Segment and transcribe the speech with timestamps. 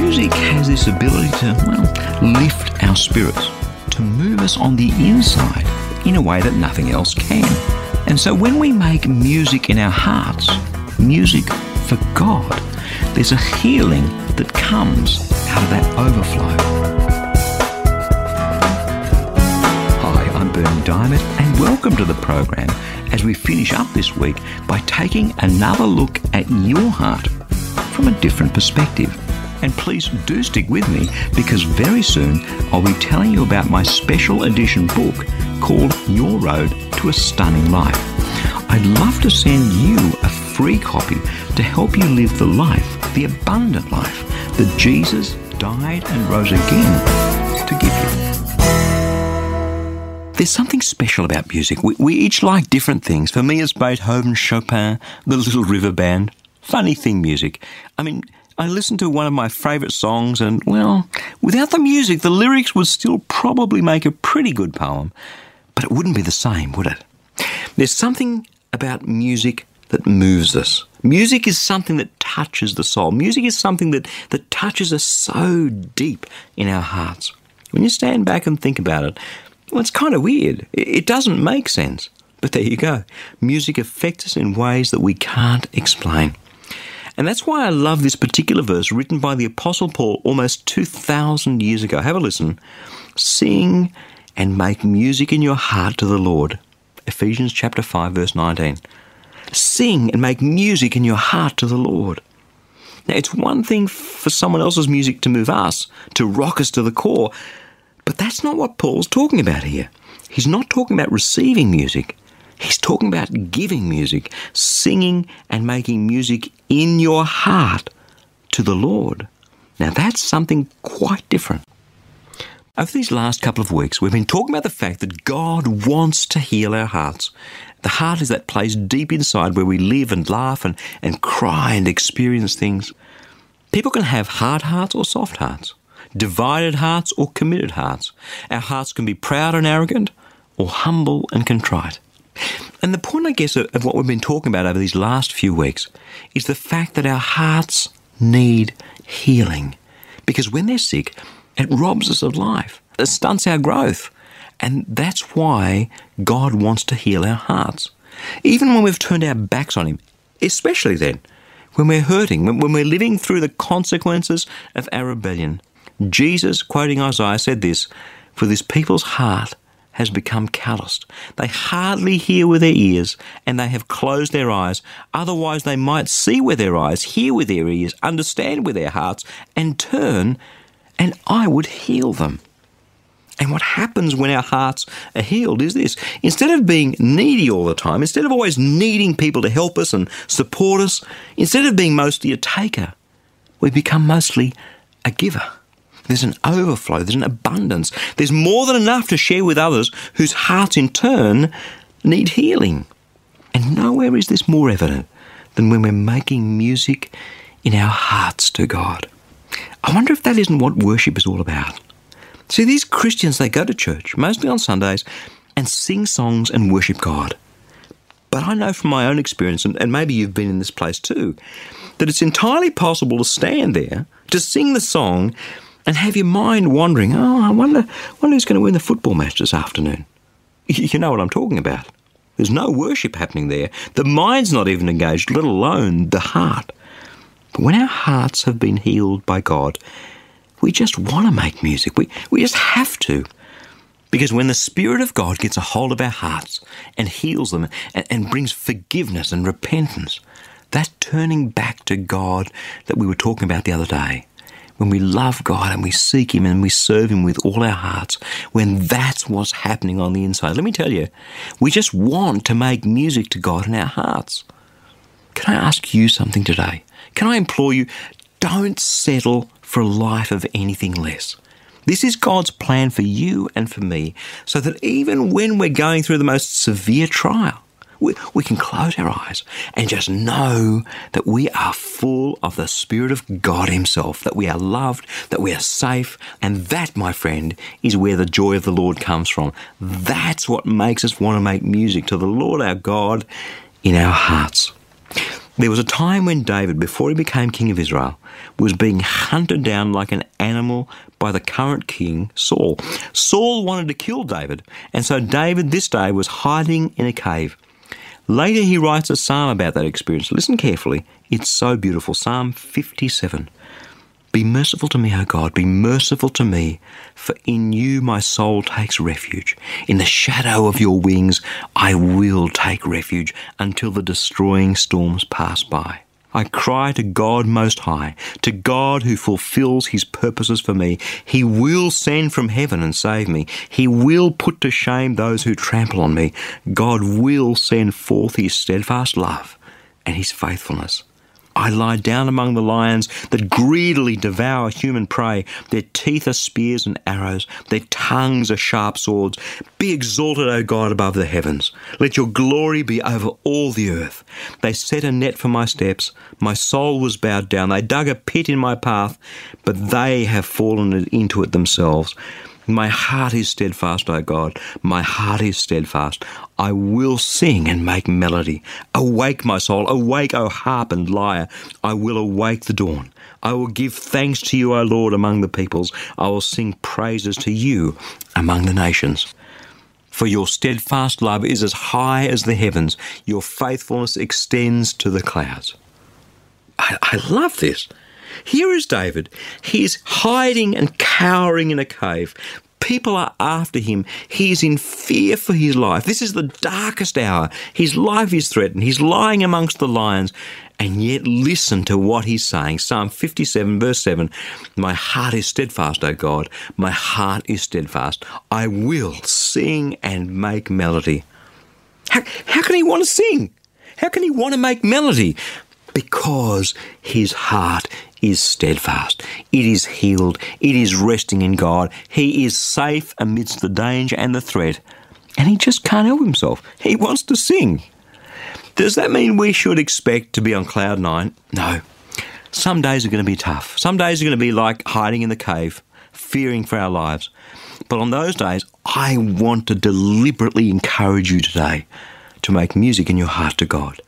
[0.00, 3.48] Music has this ability to, well, lift our spirits,
[3.90, 5.66] to move us on the inside
[6.06, 7.44] in a way that nothing else can.
[8.06, 10.48] And so when we make music in our hearts,
[11.00, 11.44] music
[11.88, 12.48] for God,
[13.14, 14.06] there's a healing
[14.36, 16.56] that comes out of that overflow.
[20.00, 22.70] Hi, I'm Berni Dymet, and welcome to the program
[23.12, 24.36] as we finish up this week
[24.68, 27.26] by taking another look at your heart
[27.92, 29.27] from a different perspective.
[29.62, 32.40] And please do stick with me because very soon
[32.72, 35.14] I'll be telling you about my special edition book
[35.60, 37.96] called Your Road to a Stunning Life.
[38.70, 41.16] I'd love to send you a free copy
[41.56, 47.66] to help you live the life, the abundant life that Jesus died and rose again
[47.66, 48.38] to give you.
[50.34, 51.82] There's something special about music.
[51.82, 53.32] We, we each like different things.
[53.32, 57.60] For me, it's Beethoven, Chopin, the Little River Band, funny thing music.
[57.98, 58.22] I mean,
[58.58, 61.08] I listened to one of my favourite songs, and well,
[61.40, 65.12] without the music, the lyrics would still probably make a pretty good poem,
[65.76, 67.04] but it wouldn't be the same, would it?
[67.76, 70.84] There's something about music that moves us.
[71.04, 73.12] Music is something that touches the soul.
[73.12, 76.26] Music is something that, that touches us so deep
[76.56, 77.32] in our hearts.
[77.70, 79.18] When you stand back and think about it,
[79.70, 80.66] well, it's kind of weird.
[80.72, 82.10] It doesn't make sense.
[82.40, 83.04] But there you go.
[83.40, 86.34] Music affects us in ways that we can't explain.
[87.18, 91.60] And that's why I love this particular verse written by the Apostle Paul almost 2,000
[91.60, 92.00] years ago.
[92.00, 92.60] Have a listen.
[93.16, 93.92] Sing
[94.36, 96.60] and make music in your heart to the Lord.
[97.08, 98.76] Ephesians chapter 5 verse 19.
[99.52, 102.20] Sing and make music in your heart to the Lord.
[103.08, 106.82] Now, it's one thing for someone else's music to move us, to rock us to
[106.82, 107.32] the core,
[108.04, 109.90] but that's not what Paul's talking about here.
[110.28, 112.17] He's not talking about receiving music.
[112.58, 117.90] He's talking about giving music, singing and making music in your heart
[118.52, 119.28] to the Lord.
[119.78, 121.62] Now that's something quite different.
[122.76, 126.26] Over these last couple of weeks, we've been talking about the fact that God wants
[126.26, 127.30] to heal our hearts.
[127.82, 131.74] The heart is that place deep inside where we live and laugh and, and cry
[131.74, 132.92] and experience things.
[133.72, 135.74] People can have hard hearts or soft hearts,
[136.16, 138.12] divided hearts or committed hearts.
[138.50, 140.10] Our hearts can be proud and arrogant
[140.56, 141.98] or humble and contrite.
[142.82, 145.54] And the point, I guess, of, what we've been talking about over these last few
[145.54, 145.88] weeks
[146.34, 147.88] is the fact that our hearts
[148.20, 148.74] need
[149.06, 149.76] healing.
[150.26, 151.16] Because when they're sick,
[151.56, 154.10] it robs us of life, it stunts our growth.
[154.60, 155.88] And that's why
[156.24, 157.90] God wants to heal our hearts.
[158.42, 159.98] Even when we've turned our backs on Him,
[160.42, 161.20] especially then,
[161.74, 165.60] when we're hurting, when we're living through the consequences of our rebellion.
[166.10, 167.86] Jesus, quoting Isaiah, said this
[168.34, 169.54] For this people's heart
[169.98, 171.06] has become calloused.
[171.34, 174.80] They hardly hear with their ears, and they have closed their eyes.
[175.12, 179.24] Otherwise, they might see with their eyes, hear with their ears, understand with their hearts,
[179.56, 180.38] and turn,
[181.00, 182.38] and I would heal them.
[183.40, 187.64] And what happens when our hearts are healed is this instead of being needy all
[187.64, 191.04] the time, instead of always needing people to help us and support us,
[191.36, 192.94] instead of being mostly a taker,
[193.58, 194.52] we become mostly
[195.04, 195.57] a giver.
[196.08, 200.32] There's an overflow, there's an abundance, there's more than enough to share with others whose
[200.32, 201.52] hearts in turn
[202.02, 202.86] need healing.
[203.54, 205.06] And nowhere is this more evident
[205.54, 207.14] than when we're making music
[207.62, 209.08] in our hearts to God.
[209.84, 211.78] I wonder if that isn't what worship is all about.
[212.48, 215.04] See, these Christians, they go to church, mostly on Sundays,
[215.56, 217.34] and sing songs and worship God.
[218.30, 220.98] But I know from my own experience, and, and maybe you've been in this place
[220.98, 221.36] too,
[221.98, 225.34] that it's entirely possible to stand there, to sing the song,
[225.88, 227.82] and have your mind wandering, oh, I wonder,
[228.20, 230.04] wonder who's going to win the football match this afternoon.
[230.66, 231.86] You know what I'm talking about.
[232.36, 233.70] There's no worship happening there.
[233.94, 236.72] The mind's not even engaged, let alone the heart.
[237.54, 239.78] But when our hearts have been healed by God,
[240.60, 241.96] we just want to make music.
[241.96, 243.24] We, we just have to.
[244.10, 246.60] Because when the Spirit of God gets a hold of our hearts
[246.98, 250.20] and heals them and, and brings forgiveness and repentance,
[250.72, 252.52] that turning back to God
[252.86, 254.26] that we were talking about the other day,
[254.78, 257.70] when we love God and we seek Him and we serve Him with all our
[257.70, 258.16] hearts,
[258.52, 260.56] when that's what's happening on the inside.
[260.56, 261.08] Let me tell you,
[261.60, 264.44] we just want to make music to God in our hearts.
[265.34, 266.82] Can I ask you something today?
[267.14, 267.86] Can I implore you,
[268.40, 271.36] don't settle for a life of anything less.
[271.86, 274.14] This is God's plan for you and for me,
[274.44, 277.62] so that even when we're going through the most severe trial,
[278.00, 279.42] we, we can close our eyes
[279.74, 284.48] and just know that we are full of the Spirit of God Himself, that we
[284.48, 288.64] are loved, that we are safe, and that, my friend, is where the joy of
[288.64, 289.52] the Lord comes from.
[289.80, 293.24] That's what makes us want to make music to the Lord our God
[293.82, 294.72] in our hearts.
[295.56, 298.16] There was a time when David, before he became king of Israel,
[298.60, 302.78] was being hunted down like an animal by the current king, Saul.
[303.12, 304.62] Saul wanted to kill David,
[304.92, 307.56] and so David this day was hiding in a cave.
[308.30, 310.30] Later, he writes a psalm about that experience.
[310.30, 311.06] Listen carefully.
[311.30, 312.12] It's so beautiful.
[312.12, 313.48] Psalm 57.
[314.32, 316.78] Be merciful to me, O God, be merciful to me,
[317.14, 319.56] for in you my soul takes refuge.
[319.88, 321.40] In the shadow of your wings
[321.74, 326.02] I will take refuge until the destroying storms pass by.
[326.34, 330.98] I cry to God Most High, to God who fulfills His purposes for me.
[331.24, 333.46] He will send from heaven and save me.
[333.68, 336.32] He will put to shame those who trample on me.
[336.74, 339.58] God will send forth His steadfast love
[340.04, 341.02] and His faithfulness.
[341.58, 345.44] I lie down among the lions that greedily devour human prey.
[345.70, 349.38] Their teeth are spears and arrows, their tongues are sharp swords.
[349.76, 351.72] Be exalted, O God, above the heavens.
[351.98, 354.22] Let your glory be over all the earth.
[354.62, 356.12] They set a net for my steps.
[356.38, 357.70] My soul was bowed down.
[357.70, 359.18] They dug a pit in my path,
[359.64, 362.14] but they have fallen into it themselves.
[362.68, 364.58] My heart is steadfast, O God.
[364.82, 366.22] My heart is steadfast.
[366.58, 368.62] I will sing and make melody.
[368.94, 369.88] Awake, my soul.
[369.88, 371.48] Awake, O harp and lyre.
[371.82, 373.10] I will awake the dawn.
[373.42, 375.92] I will give thanks to you, O Lord, among the peoples.
[376.18, 377.96] I will sing praises to you
[378.36, 379.32] among the nations.
[380.10, 385.22] For your steadfast love is as high as the heavens, your faithfulness extends to the
[385.22, 385.74] clouds.
[386.78, 387.88] I, I love this.
[388.44, 389.28] Here is David.
[389.62, 392.34] He's hiding and cowering in a cave.
[392.80, 394.04] People are after him.
[394.28, 396.04] He's in fear for his life.
[396.04, 397.50] This is the darkest hour.
[397.72, 398.82] His life is threatened.
[398.82, 400.32] He's lying amongst the lions.
[400.80, 402.78] And yet, listen to what he's saying.
[402.78, 404.30] Psalm 57, verse 7
[404.76, 406.48] My heart is steadfast, O God.
[406.76, 408.24] My heart is steadfast.
[408.50, 411.24] I will sing and make melody.
[412.10, 413.52] How, how can he want to sing?
[413.96, 415.36] How can he want to make melody?
[415.98, 417.88] Because his heart
[418.22, 419.20] is steadfast.
[419.50, 420.38] It is healed.
[420.60, 421.90] It is resting in God.
[422.08, 424.78] He is safe amidst the danger and the threat.
[425.36, 426.62] And he just can't help himself.
[426.78, 427.82] He wants to sing.
[428.76, 431.34] Does that mean we should expect to be on cloud nine?
[431.52, 431.80] No.
[432.52, 433.76] Some days are going to be tough.
[433.76, 437.28] Some days are going to be like hiding in the cave, fearing for our lives.
[437.88, 441.86] But on those days, I want to deliberately encourage you today
[442.42, 444.00] to make music in your heart to God.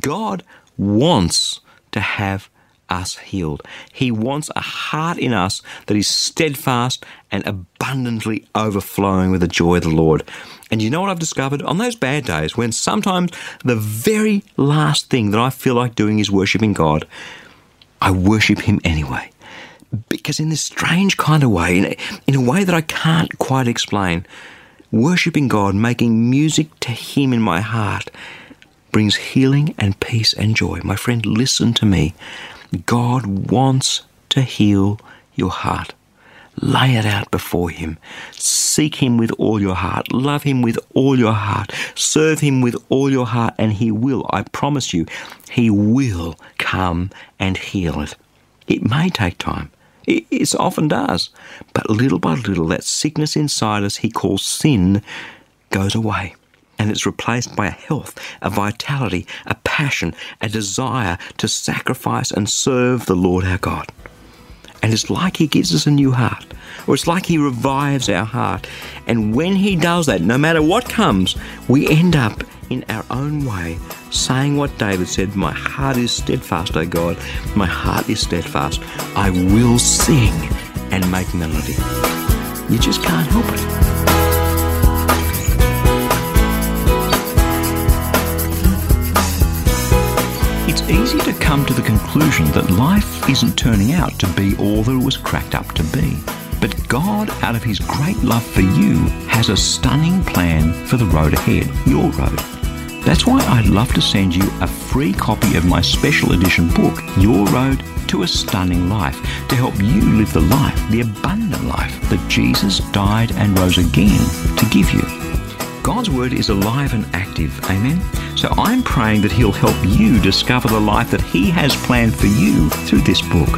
[0.00, 0.42] God
[0.76, 1.60] wants
[1.92, 2.48] to have
[2.88, 3.62] us healed.
[3.92, 9.76] He wants a heart in us that is steadfast and abundantly overflowing with the joy
[9.76, 10.22] of the Lord.
[10.70, 11.62] And you know what I've discovered?
[11.62, 13.32] On those bad days, when sometimes
[13.64, 17.06] the very last thing that I feel like doing is worshipping God,
[18.00, 19.30] I worship Him anyway.
[20.08, 24.26] Because in this strange kind of way, in a, way that I can't quite explain,
[24.90, 28.10] worshipping God, making music to Him in my heart,
[28.94, 30.80] brings healing and peace and joy.
[30.84, 32.14] My friend, listen to me.
[32.86, 35.00] God wants to heal
[35.34, 35.94] your heart.
[36.62, 37.98] Lay it out before Him.
[38.30, 40.12] Seek Him with all your heart.
[40.12, 41.72] Love Him with all your heart.
[41.96, 45.06] Serve Him with all your heart, and He will, I promise you,
[45.50, 47.10] He will come
[47.40, 48.14] and heal it.
[48.68, 49.72] It may take time.
[50.06, 51.30] It often does.
[51.72, 55.02] But little by little, that sickness inside us He calls sin
[55.70, 56.36] goes away
[56.78, 62.48] and it's replaced by a health, a vitality, a passion, a desire to sacrifice and
[62.48, 63.90] serve the Lord our God.
[64.82, 66.44] And it's like He gives us a new heart,
[66.86, 68.66] or it's like He revives our heart.
[69.06, 71.36] And when He does that, no matter what comes,
[71.68, 73.78] we end up in our own way
[74.10, 77.16] saying what David said My heart is steadfast, O God,
[77.56, 78.80] my heart is steadfast.
[79.16, 80.34] I will sing
[80.92, 81.74] and make melody.
[82.72, 84.03] You just can't help it.
[91.04, 94.98] Easy to come to the conclusion that life isn't turning out to be all that
[94.98, 96.16] it was cracked up to be.
[96.62, 98.94] But God, out of His great love for you,
[99.28, 102.38] has a stunning plan for the road ahead, your road.
[103.04, 106.98] That's why I'd love to send you a free copy of my special edition book,
[107.18, 112.08] Your Road to a Stunning Life, to help you live the life, the abundant life
[112.08, 114.24] that Jesus died and rose again
[114.56, 115.02] to give you.
[115.82, 118.00] God's Word is alive and active, amen?
[118.36, 122.26] So I'm praying that He'll help you discover the life that He has planned for
[122.26, 123.48] you through this book.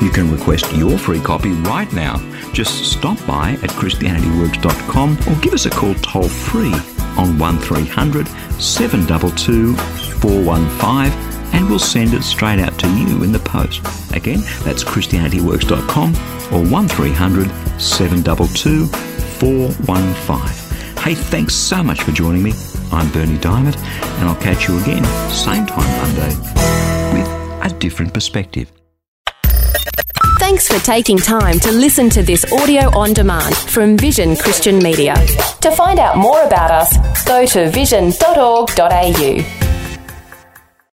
[0.00, 2.18] You can request your free copy right now.
[2.52, 6.74] Just stop by at ChristianityWorks.com or give us a call toll free
[7.16, 8.26] on 1300
[8.60, 13.80] 722 415 and we'll send it straight out to you in the post.
[14.14, 16.14] Again, that's ChristianityWorks.com
[16.52, 21.02] or 1300 722 415.
[21.02, 22.52] Hey, thanks so much for joining me.
[22.92, 23.76] I'm Berni Dymet,
[24.18, 26.36] and I'll catch you again, same time Monday,
[27.14, 27.26] with
[27.72, 28.70] a different perspective.
[30.38, 35.14] Thanks for taking time to listen to this audio on demand from Vision Christian Media.
[35.60, 39.61] To find out more about us, go to vision.org.au.